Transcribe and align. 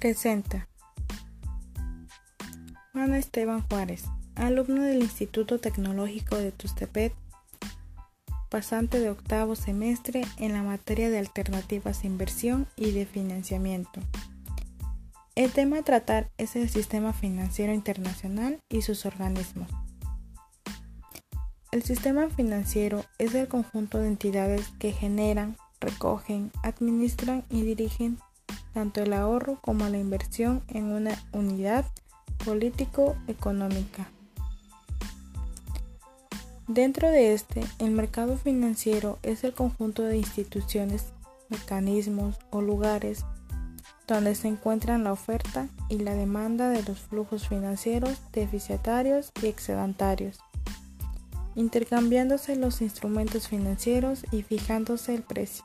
Presenta 0.00 0.66
Juana 2.94 3.18
Esteban 3.18 3.60
Juárez, 3.68 4.04
alumno 4.34 4.80
del 4.80 5.02
Instituto 5.02 5.58
Tecnológico 5.58 6.36
de 6.36 6.52
Tustepet, 6.52 7.12
pasante 8.48 8.98
de 8.98 9.10
octavo 9.10 9.56
semestre 9.56 10.22
en 10.38 10.54
la 10.54 10.62
materia 10.62 11.10
de 11.10 11.18
alternativas 11.18 12.00
de 12.00 12.08
inversión 12.08 12.66
y 12.76 12.92
de 12.92 13.04
financiamiento. 13.04 14.00
El 15.34 15.50
tema 15.50 15.80
a 15.80 15.82
tratar 15.82 16.30
es 16.38 16.56
el 16.56 16.70
sistema 16.70 17.12
financiero 17.12 17.74
internacional 17.74 18.58
y 18.70 18.80
sus 18.80 19.04
organismos. 19.04 19.68
El 21.72 21.82
sistema 21.82 22.30
financiero 22.30 23.04
es 23.18 23.34
el 23.34 23.48
conjunto 23.48 23.98
de 23.98 24.08
entidades 24.08 24.66
que 24.78 24.92
generan, 24.92 25.58
recogen, 25.78 26.52
administran 26.62 27.44
y 27.50 27.60
dirigen 27.64 28.18
tanto 28.72 29.02
el 29.02 29.12
ahorro 29.12 29.58
como 29.60 29.88
la 29.88 29.98
inversión 29.98 30.62
en 30.68 30.92
una 30.92 31.18
unidad 31.32 31.84
político-económica. 32.44 34.08
Dentro 36.66 37.10
de 37.10 37.34
este, 37.34 37.64
el 37.78 37.90
mercado 37.90 38.36
financiero 38.36 39.18
es 39.22 39.42
el 39.44 39.54
conjunto 39.54 40.02
de 40.02 40.16
instituciones, 40.16 41.06
mecanismos 41.48 42.38
o 42.50 42.60
lugares 42.60 43.24
donde 44.14 44.34
se 44.34 44.48
encuentran 44.48 45.04
la 45.04 45.12
oferta 45.12 45.68
y 45.88 45.98
la 45.98 46.14
demanda 46.14 46.68
de 46.68 46.82
los 46.82 46.98
flujos 46.98 47.48
financieros 47.48 48.20
deficitarios 48.32 49.30
y 49.40 49.46
excedentarios, 49.46 50.40
intercambiándose 51.54 52.56
los 52.56 52.82
instrumentos 52.82 53.48
financieros 53.48 54.24
y 54.32 54.42
fijándose 54.42 55.14
el 55.14 55.22
precio. 55.22 55.64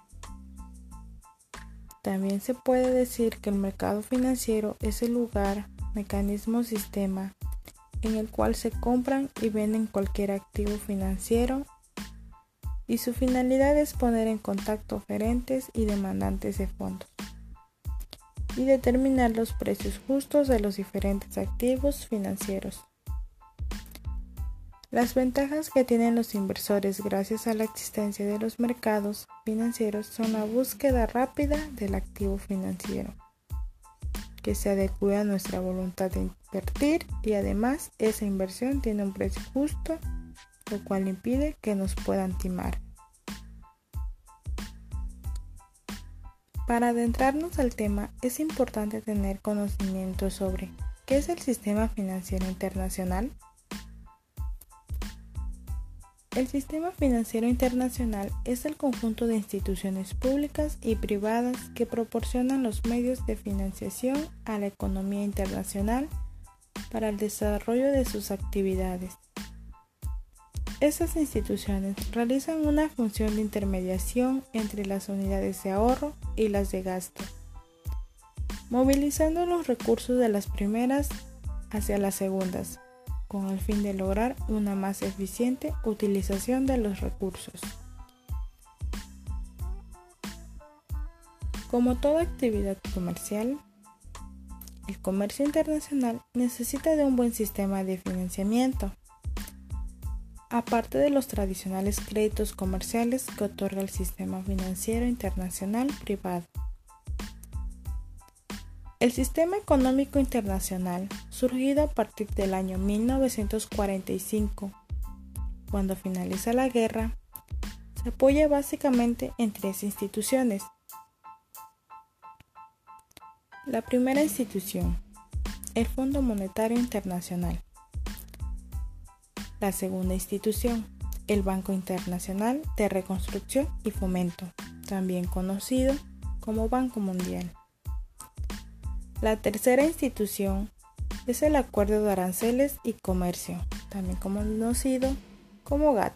También 2.06 2.40
se 2.40 2.54
puede 2.54 2.92
decir 2.92 3.38
que 3.38 3.50
el 3.50 3.56
mercado 3.56 4.04
financiero 4.04 4.78
es 4.80 5.02
el 5.02 5.14
lugar, 5.14 5.68
mecanismo 5.96 6.64
sistema 6.64 7.34
en 8.04 8.18
el 8.18 8.30
cual 8.30 8.54
se 8.54 8.70
compran 8.70 9.32
y 9.42 9.50
venden 9.50 9.88
cualquier 9.88 10.30
activo 10.30 10.78
financiero 10.78 11.66
y 12.86 13.00
su 13.00 13.12
finalidad 13.12 13.76
es 13.76 13.94
poner 13.94 14.28
en 14.28 14.38
contacto 14.38 14.98
oferentes 14.98 15.72
y 15.74 15.86
demandantes 15.86 16.60
de 16.60 16.68
fondos 16.68 17.10
y 18.56 18.66
determinar 18.66 19.32
los 19.32 19.54
precios 19.54 20.00
justos 20.06 20.48
de 20.48 20.60
los 20.60 20.76
diferentes 20.76 21.40
activos 21.40 22.06
financieros. 22.06 22.86
Las 24.96 25.14
ventajas 25.14 25.72
que 25.72 25.84
tienen 25.84 26.16
los 26.16 26.36
inversores 26.36 27.02
gracias 27.02 27.48
a 27.48 27.54
la 27.54 27.66
existencia 27.66 28.26
de 28.26 28.40
los 28.40 28.62
mercados 28.62 29.28
financieros 29.44 30.08
son 30.08 30.32
la 30.32 30.46
búsqueda 30.46 31.06
rápida 31.06 31.58
del 31.72 31.96
activo 31.96 32.38
financiero, 32.38 33.14
que 34.42 34.56
se 34.56 34.70
adecue 34.70 35.18
a 35.18 35.26
nuestra 35.26 35.60
voluntad 35.60 36.12
de 36.12 36.30
invertir 36.48 37.06
y 37.24 37.34
además 37.34 37.92
esa 37.98 38.24
inversión 38.24 38.82
tiene 38.82 39.04
un 39.04 39.12
precio 39.12 39.42
justo, 39.54 40.00
lo 40.72 40.82
cual 40.86 41.10
impide 41.10 41.58
que 41.60 41.76
nos 41.76 41.94
puedan 41.94 42.38
timar. 42.38 42.80
Para 46.68 46.88
adentrarnos 46.88 47.60
al 47.60 47.76
tema 47.76 48.12
es 48.22 48.40
importante 48.40 49.02
tener 49.02 49.42
conocimiento 49.42 50.30
sobre 50.30 50.72
qué 51.06 51.18
es 51.18 51.28
el 51.28 51.40
sistema 51.40 51.90
financiero 51.90 52.48
internacional, 52.48 53.34
el 56.36 56.48
sistema 56.50 56.92
financiero 56.92 57.48
internacional 57.48 58.30
es 58.44 58.66
el 58.66 58.76
conjunto 58.76 59.26
de 59.26 59.38
instituciones 59.38 60.14
públicas 60.14 60.78
y 60.82 60.96
privadas 60.96 61.56
que 61.76 61.86
proporcionan 61.86 62.62
los 62.62 62.86
medios 62.86 63.26
de 63.26 63.38
financiación 63.38 64.18
a 64.44 64.60
la 64.60 64.68
economía 64.68 65.24
internacional 65.24 66.10
para 66.92 67.08
el 67.08 67.18
desarrollo 67.18 67.90
de 67.90 68.04
sus 68.04 68.32
actividades. 68.32 69.14
Estas 70.82 71.16
instituciones 71.16 71.96
realizan 72.12 72.68
una 72.68 72.90
función 72.90 73.36
de 73.36 73.42
intermediación 73.42 74.44
entre 74.52 74.86
las 74.86 75.08
unidades 75.08 75.64
de 75.64 75.72
ahorro 75.72 76.14
y 76.36 76.50
las 76.50 76.70
de 76.72 76.84
gasto, 76.84 77.24
movilizando 78.70 79.46
los 79.46 79.68
recursos 79.68 80.20
de 80.20 80.28
las 80.28 80.48
primeras 80.48 81.08
hacia 81.72 81.98
las 81.98 82.16
segundas 82.16 82.80
con 83.36 83.50
el 83.50 83.60
fin 83.60 83.84
de 83.84 83.94
lograr 83.94 84.38
una 84.48 84.76
más 84.76 85.02
eficiente 85.02 85.74
utilización 85.84 86.66
de 86.66 86.78
los 86.78 87.02
recursos. 87.02 87.60
Como 91.70 91.98
toda 91.98 92.22
actividad 92.22 92.78
comercial, 92.94 93.60
el 94.88 94.98
comercio 95.00 95.46
internacional 95.46 96.22
necesita 96.34 96.96
de 96.96 97.04
un 97.04 97.18
buen 97.18 97.34
sistema 97.34 97.84
de 97.84 97.98
financiamiento, 97.98 98.94
aparte 100.50 100.98
de 100.98 101.10
los 101.10 101.28
tradicionales 101.28 102.00
créditos 102.00 102.54
comerciales 102.54 103.26
que 103.38 103.44
otorga 103.44 103.82
el 103.82 103.90
sistema 103.90 104.44
financiero 104.44 105.06
internacional 105.06 105.90
privado. 106.06 106.46
El 109.02 109.12
sistema 109.12 109.58
económico 109.58 110.20
internacional, 110.20 111.10
surgido 111.30 111.84
a 111.84 111.88
partir 111.88 112.30
del 112.30 112.54
año 112.54 112.78
1945, 112.78 114.72
cuando 115.70 115.98
finaliza 115.98 116.54
la 116.54 116.70
guerra, 116.70 117.18
se 118.02 118.10
apoya 118.10 118.48
básicamente 118.48 119.34
en 119.38 119.52
tres 119.52 119.84
instituciones. 119.84 120.64
La 123.66 123.82
primera 123.82 124.24
institución, 124.24 124.98
el 125.74 125.88
Fondo 125.88 126.22
Monetario 126.22 126.80
Internacional. 126.80 127.62
La 129.60 129.74
segunda 129.74 130.14
institución, 130.14 130.86
el 131.28 131.42
Banco 131.42 131.74
Internacional 131.74 132.62
de 132.78 132.88
Reconstrucción 132.88 133.68
y 133.84 133.92
Fomento, 133.92 134.46
también 134.88 135.26
conocido 135.26 135.94
como 136.40 136.70
Banco 136.70 137.02
Mundial. 137.02 137.52
La 139.26 139.38
tercera 139.38 139.84
institución 139.84 140.70
es 141.26 141.42
el 141.42 141.56
Acuerdo 141.56 142.04
de 142.04 142.12
Aranceles 142.12 142.78
y 142.84 142.94
Comercio, 142.94 143.60
también 143.90 144.18
conocido 144.18 145.16
como 145.64 145.96
GATT. 145.96 146.14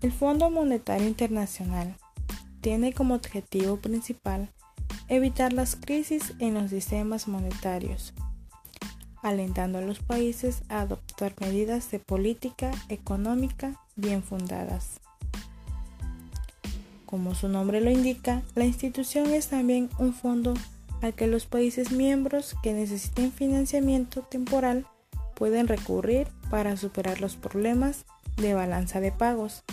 El 0.00 0.10
Fondo 0.10 0.48
Monetario 0.48 1.06
Internacional 1.06 1.98
tiene 2.62 2.94
como 2.94 3.14
objetivo 3.14 3.76
principal 3.76 4.48
evitar 5.08 5.52
las 5.52 5.76
crisis 5.76 6.32
en 6.38 6.54
los 6.54 6.70
sistemas 6.70 7.28
monetarios, 7.28 8.14
alentando 9.22 9.80
a 9.80 9.82
los 9.82 9.98
países 9.98 10.62
a 10.70 10.80
adoptar 10.80 11.34
medidas 11.42 11.90
de 11.90 11.98
política 11.98 12.70
económica 12.88 13.78
bien 13.96 14.22
fundadas. 14.22 14.98
Como 17.10 17.34
su 17.34 17.48
nombre 17.48 17.80
lo 17.80 17.90
indica, 17.90 18.42
la 18.54 18.64
institución 18.64 19.34
es 19.34 19.48
también 19.48 19.90
un 19.98 20.14
fondo 20.14 20.54
al 21.02 21.12
que 21.12 21.26
los 21.26 21.44
países 21.44 21.90
miembros 21.90 22.54
que 22.62 22.72
necesiten 22.72 23.32
financiamiento 23.32 24.22
temporal 24.22 24.86
pueden 25.34 25.66
recurrir 25.66 26.28
para 26.50 26.76
superar 26.76 27.20
los 27.20 27.34
problemas 27.34 28.04
de 28.36 28.54
balanza 28.54 29.00
de 29.00 29.10
pagos. 29.10 29.64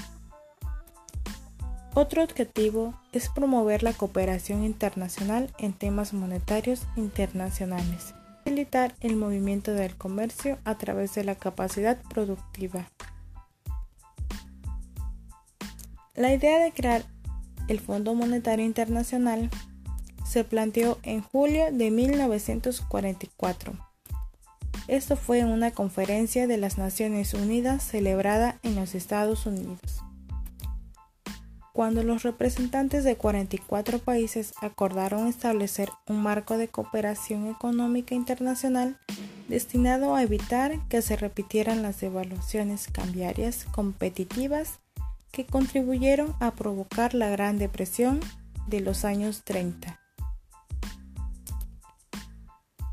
Otro 1.93 2.23
objetivo 2.23 2.93
es 3.11 3.29
promover 3.29 3.83
la 3.83 3.93
cooperación 3.93 4.63
internacional 4.63 5.53
en 5.59 5.73
temas 5.73 6.13
monetarios 6.13 6.87
internacionales, 6.95 8.13
facilitar 8.43 8.95
el 9.01 9.15
movimiento 9.15 9.73
del 9.73 9.95
comercio 9.95 10.57
a 10.63 10.77
través 10.77 11.13
de 11.15 11.23
la 11.23 11.35
capacidad 11.35 12.01
productiva. 12.09 12.87
La 16.15 16.33
idea 16.33 16.59
de 16.59 16.71
crear 16.71 17.03
el 17.67 17.79
Fondo 17.79 18.13
Monetario 18.15 18.65
Internacional 18.65 19.49
se 20.25 20.43
planteó 20.43 20.99
en 21.03 21.21
julio 21.21 21.65
de 21.71 21.91
1944. 21.91 23.73
Esto 24.87 25.15
fue 25.17 25.39
en 25.39 25.47
una 25.47 25.71
conferencia 25.71 26.47
de 26.47 26.57
las 26.57 26.77
Naciones 26.77 27.33
Unidas 27.33 27.83
celebrada 27.83 28.59
en 28.63 28.75
los 28.75 28.95
Estados 28.95 29.45
Unidos. 29.45 30.03
Cuando 31.73 32.03
los 32.03 32.23
representantes 32.23 33.03
de 33.03 33.17
44 33.17 33.99
países 33.99 34.53
acordaron 34.61 35.27
establecer 35.27 35.89
un 36.07 36.23
marco 36.23 36.57
de 36.57 36.69
cooperación 36.69 37.47
económica 37.47 38.15
internacional 38.15 38.97
destinado 39.47 40.15
a 40.15 40.23
evitar 40.23 40.79
que 40.89 41.01
se 41.01 41.15
repitieran 41.15 41.83
las 41.83 41.99
devaluaciones 41.99 42.87
cambiarias 42.87 43.65
competitivas 43.71 44.79
que 45.31 45.45
contribuyeron 45.45 46.35
a 46.39 46.51
provocar 46.51 47.13
la 47.13 47.29
Gran 47.29 47.57
Depresión 47.57 48.19
de 48.67 48.81
los 48.81 49.05
años 49.05 49.43
30. 49.43 49.99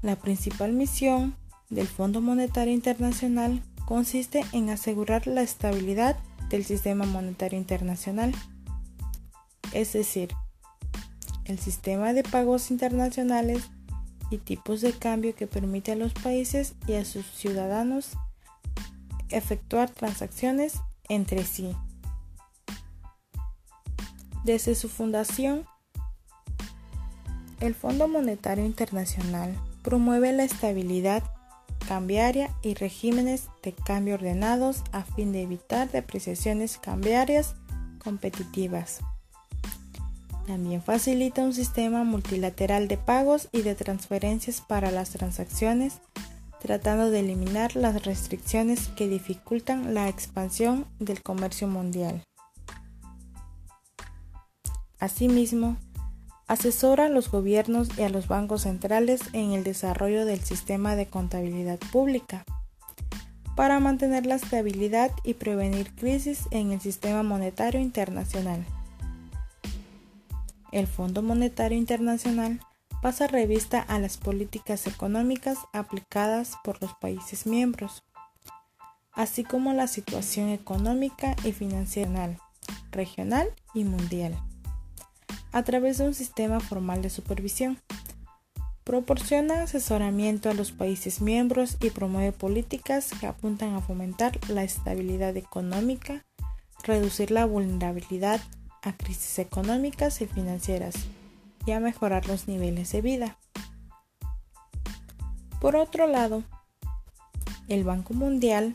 La 0.02 0.16
principal 0.16 0.72
misión 0.72 1.34
del 1.70 1.88
Fondo 1.88 2.20
Monetario 2.20 2.75
Internacional 2.75 3.62
consiste 3.86 4.44
en 4.52 4.70
asegurar 4.70 5.26
la 5.26 5.42
estabilidad 5.42 6.16
del 6.48 6.64
sistema 6.64 7.06
monetario 7.06 7.58
internacional, 7.58 8.34
es 9.72 9.92
decir, 9.92 10.34
el 11.44 11.58
sistema 11.58 12.12
de 12.12 12.22
pagos 12.22 12.70
internacionales 12.70 13.70
y 14.31 14.38
tipos 14.38 14.81
de 14.81 14.92
cambio 14.92 15.34
que 15.34 15.46
permite 15.46 15.92
a 15.92 15.96
los 15.96 16.12
países 16.12 16.75
y 16.86 16.94
a 16.94 17.04
sus 17.04 17.26
ciudadanos 17.26 18.10
efectuar 19.31 19.90
transacciones 19.90 20.81
entre 21.08 21.44
sí. 21.44 21.75
Desde 24.44 24.75
su 24.75 24.91
fundación, 24.91 25.67
el 27.61 27.75
Fondo 27.75 28.08
Monetario 28.08 28.67
Internacional 28.67 29.58
promueve 29.82 30.32
la 30.32 30.44
estabilidad 30.44 31.23
cambiaria 31.88 32.50
y 32.62 32.75
regímenes 32.75 33.49
de 33.62 33.73
cambio 33.73 34.14
ordenados 34.14 34.82
a 34.93 35.02
fin 35.02 35.32
de 35.32 35.43
evitar 35.43 35.91
depreciaciones 35.91 36.76
cambiarias 36.76 37.55
competitivas. 38.02 39.00
También 40.46 40.82
facilita 40.82 41.41
un 41.41 41.55
sistema 41.55 42.05
multilateral 42.05 42.87
de 42.87 42.99
pagos 42.99 43.49
y 43.50 43.62
de 43.62 43.75
transferencias 43.75 44.61
para 44.61 44.91
las 44.91 45.08
transacciones, 45.08 46.02
tratando 46.61 47.11
de 47.11 47.20
eliminar 47.20 47.76
las 47.76 48.05
restricciones 48.05 48.88
que 48.88 49.08
dificultan 49.08 49.94
la 49.94 50.11
expansión 50.11 50.85
del 50.99 51.23
comercio 51.23 51.67
mundial. 51.67 52.23
Asimismo, 54.99 55.76
asesora 56.46 57.06
a 57.06 57.08
los 57.08 57.31
gobiernos 57.31 57.99
y 57.99 58.02
a 58.02 58.08
los 58.08 58.29
bancos 58.29 58.62
centrales 58.62 59.20
en 59.32 59.52
el 59.52 59.64
desarrollo 59.64 60.25
del 60.25 60.41
sistema 60.41 60.96
de 60.96 61.06
contabilidad 61.06 61.79
pública 61.93 62.44
para 63.56 63.81
mantener 63.81 64.26
la 64.26 64.35
estabilidad 64.35 65.11
y 65.23 65.35
prevenir 65.35 65.94
crisis 65.94 66.43
en 66.50 66.73
el 66.73 66.81
sistema 66.81 67.23
monetario 67.23 67.81
internacional. 67.81 68.64
El 70.73 70.87
Fondo 70.88 71.23
Monetario 71.23 71.79
Internacional 71.79 72.61
pasa 73.00 73.26
revista 73.26 73.81
a 73.81 73.99
las 73.99 74.17
políticas 74.17 74.87
económicas 74.87 75.58
aplicadas 75.73 76.55
por 76.64 76.82
los 76.82 76.94
países 76.94 77.46
miembros, 77.46 78.02
así 79.12 79.44
como 79.44 79.73
la 79.73 79.87
situación 79.87 80.49
económica 80.49 81.37
y 81.44 81.52
financiera 81.52 82.37
regional 82.91 83.49
y 83.73 83.85
mundial, 83.85 84.37
a 85.54 85.62
través 85.62 85.98
de 85.98 86.08
un 86.08 86.14
sistema 86.14 86.58
formal 86.58 87.00
de 87.00 87.10
supervisión. 87.10 87.78
Proporciona 88.82 89.62
asesoramiento 89.62 90.50
a 90.50 90.54
los 90.54 90.72
países 90.72 91.20
miembros 91.20 91.76
y 91.80 91.90
promueve 91.90 92.32
políticas 92.32 93.12
que 93.18 93.28
apuntan 93.28 93.72
a 93.74 93.80
fomentar 93.80 94.38
la 94.48 94.64
estabilidad 94.64 95.36
económica, 95.36 96.24
reducir 96.82 97.30
la 97.30 97.46
vulnerabilidad 97.46 98.40
a 98.82 98.96
crisis 98.96 99.38
económicas 99.38 100.20
y 100.20 100.26
financieras 100.26 100.96
y 101.64 101.70
a 101.70 101.78
mejorar 101.78 102.26
los 102.26 102.48
niveles 102.48 102.90
de 102.90 103.00
vida. 103.00 103.38
Por 105.60 105.76
otro 105.76 106.08
lado, 106.08 106.42
el 107.68 107.84
Banco 107.84 108.12
Mundial 108.12 108.74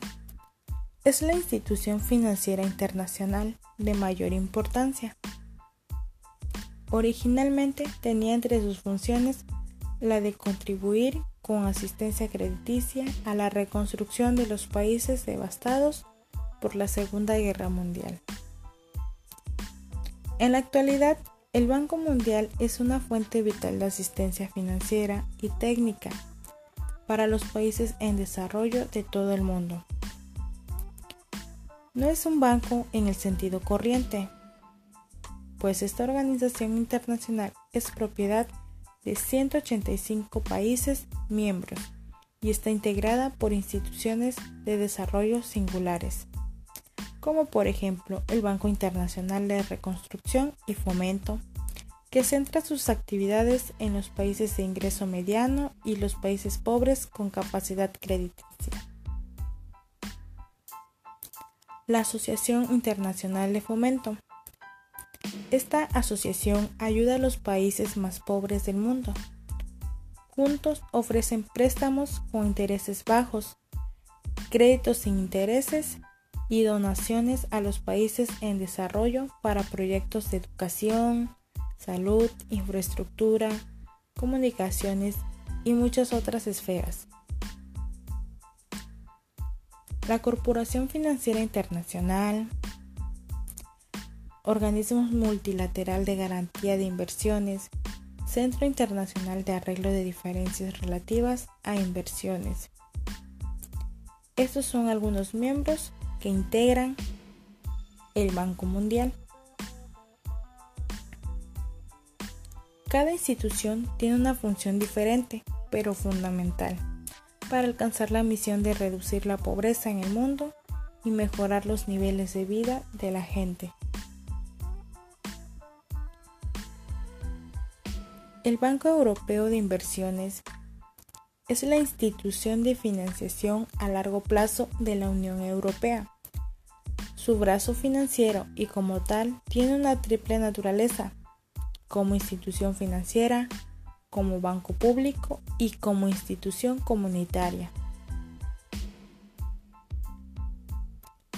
es 1.03 1.21
la 1.21 1.33
institución 1.33 1.99
financiera 1.99 2.63
internacional 2.63 3.57
de 3.77 3.93
mayor 3.95 4.31
importancia. 4.31 5.18
Originalmente 6.91 7.85
tenía 8.01 8.33
entre 8.33 8.61
sus 8.61 8.79
funciones 8.79 9.45
la 9.99 10.21
de 10.21 10.33
contribuir 10.33 11.21
con 11.41 11.65
asistencia 11.65 12.27
crediticia 12.27 13.05
a 13.25 13.35
la 13.35 13.49
reconstrucción 13.49 14.35
de 14.35 14.47
los 14.47 14.67
países 14.67 15.25
devastados 15.25 16.05
por 16.61 16.75
la 16.75 16.87
Segunda 16.87 17.37
Guerra 17.37 17.69
Mundial. 17.69 18.19
En 20.39 20.53
la 20.53 20.59
actualidad, 20.59 21.17
el 21.51 21.67
Banco 21.67 21.97
Mundial 21.97 22.49
es 22.59 22.79
una 22.79 22.99
fuente 22.99 23.41
vital 23.41 23.79
de 23.79 23.85
asistencia 23.85 24.47
financiera 24.49 25.25
y 25.41 25.49
técnica 25.49 26.11
para 27.07 27.27
los 27.27 27.43
países 27.43 27.95
en 27.99 28.17
desarrollo 28.17 28.85
de 28.85 29.03
todo 29.03 29.33
el 29.33 29.41
mundo. 29.41 29.83
No 31.93 32.07
es 32.07 32.25
un 32.27 32.39
banco 32.39 32.85
en 32.93 33.07
el 33.07 33.15
sentido 33.15 33.59
corriente, 33.59 34.29
pues 35.59 35.81
esta 35.81 36.03
organización 36.03 36.77
internacional 36.77 37.53
es 37.73 37.91
propiedad 37.91 38.47
de 39.03 39.15
185 39.15 40.41
países 40.41 41.05
miembros 41.29 41.79
y 42.41 42.49
está 42.49 42.69
integrada 42.69 43.29
por 43.31 43.53
instituciones 43.53 44.35
de 44.63 44.77
desarrollo 44.77 45.43
singulares 45.43 46.27
como 47.19 47.45
por 47.45 47.67
ejemplo 47.67 48.23
el 48.27 48.41
Banco 48.41 48.67
Internacional 48.67 49.47
de 49.47 49.61
Reconstrucción 49.63 50.53
y 50.67 50.73
Fomento, 50.73 51.39
que 52.09 52.23
centra 52.23 52.61
sus 52.61 52.89
actividades 52.89 53.73
en 53.77 53.93
los 53.93 54.09
países 54.09 54.57
de 54.57 54.63
ingreso 54.63 55.05
mediano 55.05 55.73
y 55.83 55.97
los 55.97 56.15
países 56.15 56.57
pobres 56.57 57.05
con 57.05 57.29
capacidad 57.29 57.91
crediticia. 57.99 58.87
La 61.85 61.99
Asociación 61.99 62.67
Internacional 62.71 63.53
de 63.53 63.61
Fomento. 63.61 64.17
Esta 65.51 65.85
asociación 65.93 66.69
ayuda 66.77 67.15
a 67.15 67.17
los 67.17 67.37
países 67.37 67.97
más 67.97 68.19
pobres 68.19 68.65
del 68.65 68.77
mundo. 68.77 69.13
Juntos 70.29 70.83
ofrecen 70.91 71.43
préstamos 71.43 72.21
con 72.31 72.45
intereses 72.45 73.03
bajos, 73.03 73.57
créditos 74.51 74.97
sin 74.97 75.17
intereses 75.17 75.97
y 76.49 76.63
donaciones 76.63 77.47
a 77.49 77.61
los 77.61 77.79
países 77.79 78.29
en 78.41 78.59
desarrollo 78.59 79.27
para 79.41 79.63
proyectos 79.63 80.29
de 80.29 80.37
educación, 80.37 81.35
salud, 81.77 82.29
infraestructura, 82.51 83.49
comunicaciones 84.15 85.15
y 85.63 85.73
muchas 85.73 86.13
otras 86.13 86.45
esferas. 86.45 87.07
La 90.07 90.19
Corporación 90.19 90.89
Financiera 90.89 91.39
Internacional, 91.39 92.47
Organismo 94.49 95.03
Multilateral 95.03 96.05
de 96.05 96.15
Garantía 96.15 96.75
de 96.75 96.81
Inversiones, 96.81 97.69
Centro 98.25 98.65
Internacional 98.65 99.43
de 99.43 99.53
Arreglo 99.53 99.91
de 99.91 100.03
Diferencias 100.03 100.81
Relativas 100.81 101.49
a 101.61 101.75
Inversiones. 101.75 102.71
Estos 104.37 104.65
son 104.65 104.89
algunos 104.89 105.35
miembros 105.35 105.91
que 106.19 106.29
integran 106.29 106.95
el 108.15 108.31
Banco 108.31 108.65
Mundial. 108.65 109.13
Cada 112.89 113.11
institución 113.11 113.87
tiene 113.97 114.15
una 114.15 114.33
función 114.33 114.79
diferente, 114.79 115.43
pero 115.69 115.93
fundamental, 115.93 116.75
para 117.51 117.67
alcanzar 117.67 118.09
la 118.09 118.23
misión 118.23 118.63
de 118.63 118.73
reducir 118.73 119.27
la 119.27 119.37
pobreza 119.37 119.91
en 119.91 119.99
el 119.99 120.09
mundo 120.09 120.55
y 121.05 121.11
mejorar 121.11 121.67
los 121.67 121.87
niveles 121.87 122.33
de 122.33 122.45
vida 122.45 122.81
de 122.93 123.11
la 123.11 123.21
gente. 123.21 123.71
El 128.45 128.55
Banco 128.55 128.87
Europeo 128.87 129.45
de 129.47 129.57
Inversiones 129.57 130.43
es 131.49 131.63
la 131.63 131.75
institución 131.75 132.63
de 132.63 132.73
financiación 132.73 133.67
a 133.79 133.89
largo 133.89 134.21
plazo 134.21 134.69
de 134.79 134.95
la 134.95 135.09
Unión 135.09 135.41
Europea. 135.41 136.09
Su 137.15 137.37
brazo 137.37 137.73
financiero 137.73 138.47
y 138.55 138.67
como 138.67 139.03
tal 139.03 139.41
tiene 139.49 139.75
una 139.75 140.01
triple 140.01 140.39
naturaleza, 140.39 141.11
como 141.89 142.15
institución 142.15 142.75
financiera, 142.75 143.49
como 144.09 144.39
banco 144.39 144.71
público 144.71 145.41
y 145.57 145.71
como 145.71 146.07
institución 146.07 146.79
comunitaria. 146.79 147.69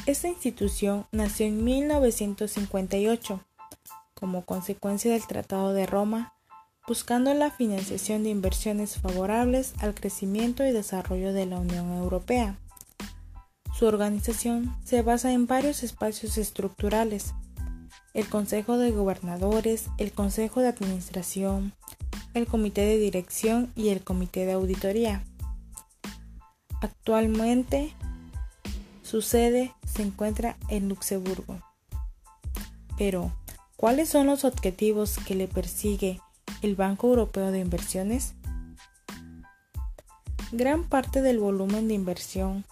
Esta 0.05 0.27
institución 0.27 1.08
nació 1.12 1.48
en 1.48 1.63
1958 1.63 3.39
como 4.13 4.46
consecuencia 4.46 5.13
del 5.13 5.25
Tratado 5.25 5.74
de 5.74 5.88
Roma 5.88 6.36
buscando 6.88 7.34
la 7.34 7.52
financiación 7.52 8.24
de 8.24 8.30
inversiones 8.30 8.98
favorables 8.98 9.74
al 9.80 9.94
crecimiento 9.94 10.66
y 10.66 10.72
desarrollo 10.72 11.34
de 11.34 11.46
la 11.46 11.60
Unión 11.60 11.92
Europea. 11.94 12.58
Su 13.78 13.86
organización 13.86 14.76
se 14.84 15.02
basa 15.02 15.32
en 15.32 15.48
varios 15.48 15.84
espacios 15.84 16.38
estructurales, 16.38 17.34
el 18.14 18.28
Consejo 18.28 18.78
de 18.78 18.92
Gobernadores, 18.92 19.86
el 19.98 20.12
Consejo 20.12 20.60
de 20.60 20.68
Administración, 20.68 21.74
el 22.34 22.48
Comité 22.48 22.82
de 22.82 22.98
Dirección 22.98 23.72
y 23.76 23.90
el 23.90 24.04
Comité 24.04 24.46
de 24.46 24.54
Auditoría. 24.54 25.24
Actualmente, 26.82 27.94
su 29.04 29.22
sede 29.22 29.74
se 29.86 30.02
encuentra 30.02 30.58
en 30.68 30.90
Luxemburgo. 30.90 31.60
Pero, 32.98 33.32
¿cuáles 33.78 34.10
son 34.10 34.28
los 34.28 34.44
objetivos 34.46 35.18
que 35.26 35.36
le 35.36 35.48
persigue 35.48 36.20
el 36.62 36.75
Banco 36.75 37.08
Europeo 37.08 37.51
de 37.51 37.60
Inversiones? 37.60 38.34
Gran 40.51 40.84
parte 40.84 41.22
del 41.22 41.39
volumen 41.39 41.88
de 41.88 41.94
inversión 41.94 42.65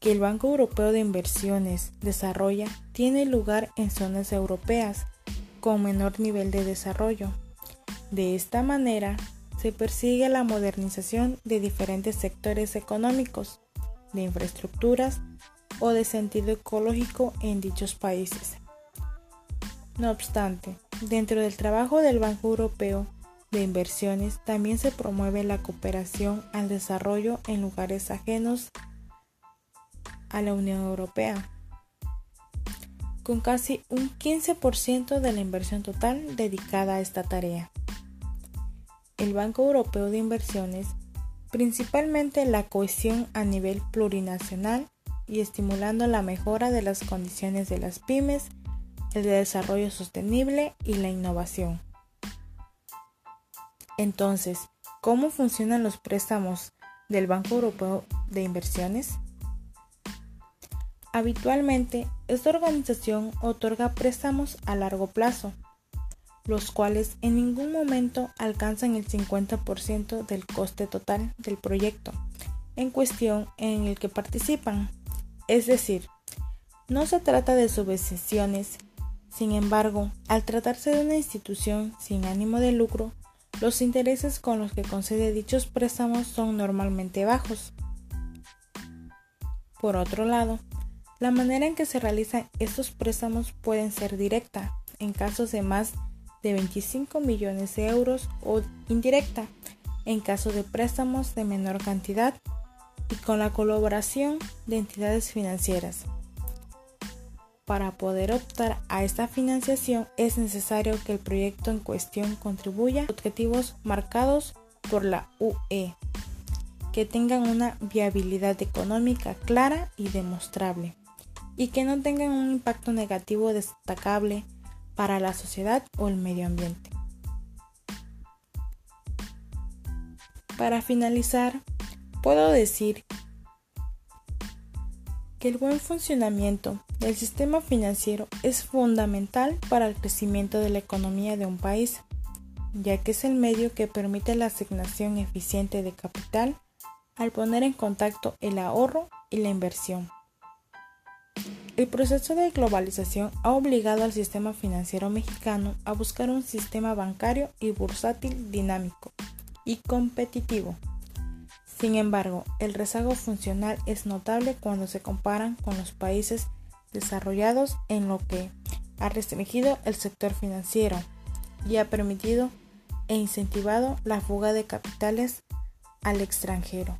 que 0.00 0.12
el 0.12 0.20
Banco 0.20 0.48
Europeo 0.48 0.92
de 0.92 1.00
Inversiones 1.00 1.92
desarrolla 2.00 2.66
tiene 2.92 3.24
lugar 3.24 3.70
en 3.76 3.90
zonas 3.90 4.32
europeas 4.32 5.06
con 5.60 5.82
menor 5.82 6.20
nivel 6.20 6.50
de 6.50 6.64
desarrollo. 6.64 7.30
De 8.10 8.34
esta 8.34 8.62
manera, 8.62 9.16
se 9.58 9.72
persigue 9.72 10.28
la 10.28 10.44
modernización 10.44 11.38
de 11.44 11.60
diferentes 11.60 12.16
sectores 12.16 12.76
económicos, 12.76 13.60
de 14.12 14.22
infraestructuras 14.22 15.20
o 15.80 15.90
de 15.90 16.04
sentido 16.04 16.52
ecológico 16.52 17.32
en 17.40 17.60
dichos 17.60 17.94
países. 17.94 18.58
No 19.98 20.10
obstante, 20.10 20.76
dentro 21.02 21.40
del 21.40 21.56
trabajo 21.56 22.00
del 22.00 22.18
Banco 22.18 22.48
Europeo 22.48 23.06
de 23.50 23.62
Inversiones 23.62 24.40
también 24.44 24.78
se 24.78 24.90
promueve 24.90 25.44
la 25.44 25.62
cooperación 25.62 26.44
al 26.52 26.68
desarrollo 26.68 27.40
en 27.46 27.62
lugares 27.62 28.10
ajenos 28.10 28.70
a 30.28 30.42
la 30.42 30.54
Unión 30.54 30.82
Europea, 30.82 31.48
con 33.22 33.40
casi 33.40 33.84
un 33.88 34.10
15% 34.18 35.20
de 35.20 35.32
la 35.32 35.40
inversión 35.40 35.82
total 35.82 36.36
dedicada 36.36 36.96
a 36.96 37.00
esta 37.00 37.22
tarea. 37.22 37.70
El 39.16 39.32
Banco 39.32 39.64
Europeo 39.64 40.10
de 40.10 40.18
Inversiones, 40.18 40.88
principalmente 41.50 42.44
la 42.44 42.64
cohesión 42.64 43.28
a 43.32 43.44
nivel 43.44 43.80
plurinacional 43.92 44.88
y 45.26 45.40
estimulando 45.40 46.06
la 46.06 46.22
mejora 46.22 46.70
de 46.70 46.82
las 46.82 47.02
condiciones 47.02 47.68
de 47.68 47.78
las 47.78 47.98
pymes, 47.98 48.44
el 49.16 49.24
desarrollo 49.24 49.90
sostenible 49.90 50.74
y 50.84 50.94
la 50.94 51.08
innovación. 51.08 51.80
Entonces, 53.98 54.58
¿cómo 55.00 55.30
funcionan 55.30 55.82
los 55.82 55.96
préstamos 55.96 56.72
del 57.08 57.26
Banco 57.26 57.54
Europeo 57.54 58.04
de 58.28 58.42
Inversiones? 58.42 59.12
Habitualmente, 61.12 62.06
esta 62.28 62.50
organización 62.50 63.32
otorga 63.40 63.94
préstamos 63.94 64.58
a 64.66 64.76
largo 64.76 65.06
plazo, 65.06 65.54
los 66.44 66.70
cuales 66.70 67.16
en 67.22 67.36
ningún 67.36 67.72
momento 67.72 68.30
alcanzan 68.38 68.96
el 68.96 69.08
50% 69.08 70.26
del 70.26 70.46
coste 70.46 70.86
total 70.86 71.34
del 71.38 71.56
proyecto 71.56 72.12
en 72.76 72.90
cuestión 72.90 73.48
en 73.56 73.86
el 73.86 73.98
que 73.98 74.10
participan. 74.10 74.90
Es 75.48 75.64
decir, 75.64 76.06
no 76.88 77.06
se 77.06 77.18
trata 77.18 77.54
de 77.54 77.70
subvenciones, 77.70 78.76
sin 79.36 79.52
embargo, 79.52 80.10
al 80.28 80.44
tratarse 80.44 80.90
de 80.90 81.04
una 81.04 81.16
institución 81.16 81.94
sin 82.00 82.24
ánimo 82.24 82.58
de 82.58 82.72
lucro, 82.72 83.12
los 83.60 83.82
intereses 83.82 84.40
con 84.40 84.58
los 84.58 84.72
que 84.72 84.82
concede 84.82 85.32
dichos 85.32 85.66
préstamos 85.66 86.26
son 86.26 86.56
normalmente 86.56 87.26
bajos. 87.26 87.74
Por 89.78 89.96
otro 89.96 90.24
lado, 90.24 90.58
la 91.20 91.30
manera 91.30 91.66
en 91.66 91.74
que 91.74 91.84
se 91.84 92.00
realizan 92.00 92.48
estos 92.58 92.90
préstamos 92.90 93.52
pueden 93.52 93.92
ser 93.92 94.16
directa, 94.16 94.72
en 94.98 95.12
casos 95.12 95.52
de 95.52 95.60
más 95.60 95.92
de 96.42 96.54
25 96.54 97.20
millones 97.20 97.76
de 97.76 97.88
euros, 97.88 98.30
o 98.42 98.62
indirecta, 98.88 99.46
en 100.06 100.20
caso 100.20 100.50
de 100.50 100.62
préstamos 100.62 101.34
de 101.34 101.44
menor 101.44 101.76
cantidad, 101.82 102.34
y 103.10 103.16
con 103.16 103.38
la 103.38 103.50
colaboración 103.50 104.38
de 104.66 104.78
entidades 104.78 105.30
financieras. 105.30 106.06
Para 107.66 107.90
poder 107.98 108.30
optar 108.30 108.78
a 108.88 109.02
esta 109.02 109.26
financiación 109.26 110.06
es 110.16 110.38
necesario 110.38 110.96
que 111.04 111.14
el 111.14 111.18
proyecto 111.18 111.72
en 111.72 111.80
cuestión 111.80 112.36
contribuya 112.36 113.02
a 113.02 113.10
objetivos 113.10 113.74
marcados 113.82 114.54
por 114.88 115.04
la 115.04 115.28
UE, 115.40 115.96
que 116.92 117.04
tengan 117.06 117.48
una 117.48 117.76
viabilidad 117.80 118.62
económica 118.62 119.34
clara 119.34 119.90
y 119.96 120.10
demostrable 120.10 120.94
y 121.56 121.68
que 121.68 121.82
no 121.82 122.00
tengan 122.00 122.30
un 122.30 122.52
impacto 122.52 122.92
negativo 122.92 123.52
destacable 123.52 124.44
para 124.94 125.18
la 125.18 125.34
sociedad 125.34 125.82
o 125.98 126.06
el 126.06 126.14
medio 126.14 126.46
ambiente. 126.46 126.90
Para 130.56 130.82
finalizar, 130.82 131.62
puedo 132.22 132.52
decir 132.52 133.04
que 135.38 135.48
el 135.48 135.58
buen 135.58 135.80
funcionamiento 135.80 136.78
del 136.98 137.16
sistema 137.16 137.60
financiero 137.60 138.28
es 138.42 138.64
fundamental 138.64 139.58
para 139.68 139.86
el 139.86 139.94
crecimiento 139.94 140.60
de 140.60 140.70
la 140.70 140.78
economía 140.78 141.36
de 141.36 141.46
un 141.46 141.58
país, 141.58 142.00
ya 142.74 142.98
que 142.98 143.10
es 143.10 143.24
el 143.24 143.34
medio 143.34 143.72
que 143.72 143.86
permite 143.86 144.34
la 144.34 144.46
asignación 144.46 145.18
eficiente 145.18 145.82
de 145.82 145.92
capital 145.92 146.56
al 147.16 147.32
poner 147.32 147.62
en 147.62 147.72
contacto 147.72 148.34
el 148.40 148.58
ahorro 148.58 149.08
y 149.30 149.38
la 149.38 149.48
inversión. 149.48 150.10
El 151.76 151.88
proceso 151.88 152.34
de 152.34 152.50
globalización 152.50 153.30
ha 153.42 153.52
obligado 153.52 154.04
al 154.04 154.12
sistema 154.12 154.54
financiero 154.54 155.10
mexicano 155.10 155.74
a 155.84 155.92
buscar 155.92 156.30
un 156.30 156.42
sistema 156.42 156.94
bancario 156.94 157.50
y 157.60 157.72
bursátil 157.72 158.50
dinámico 158.50 159.12
y 159.66 159.76
competitivo. 159.76 160.74
Sin 161.78 161.94
embargo, 161.94 162.44
el 162.58 162.72
rezago 162.72 163.14
funcional 163.14 163.78
es 163.86 164.06
notable 164.06 164.56
cuando 164.58 164.86
se 164.86 165.00
comparan 165.00 165.56
con 165.56 165.76
los 165.76 165.92
países 165.92 166.46
desarrollados 166.92 167.76
en 167.88 168.08
lo 168.08 168.18
que 168.18 168.50
ha 168.98 169.10
restringido 169.10 169.78
el 169.84 169.94
sector 169.94 170.32
financiero 170.32 170.98
y 171.68 171.76
ha 171.76 171.90
permitido 171.90 172.50
e 173.08 173.16
incentivado 173.16 173.96
la 174.04 174.20
fuga 174.20 174.52
de 174.54 174.64
capitales 174.64 175.42
al 176.02 176.22
extranjero. 176.22 176.98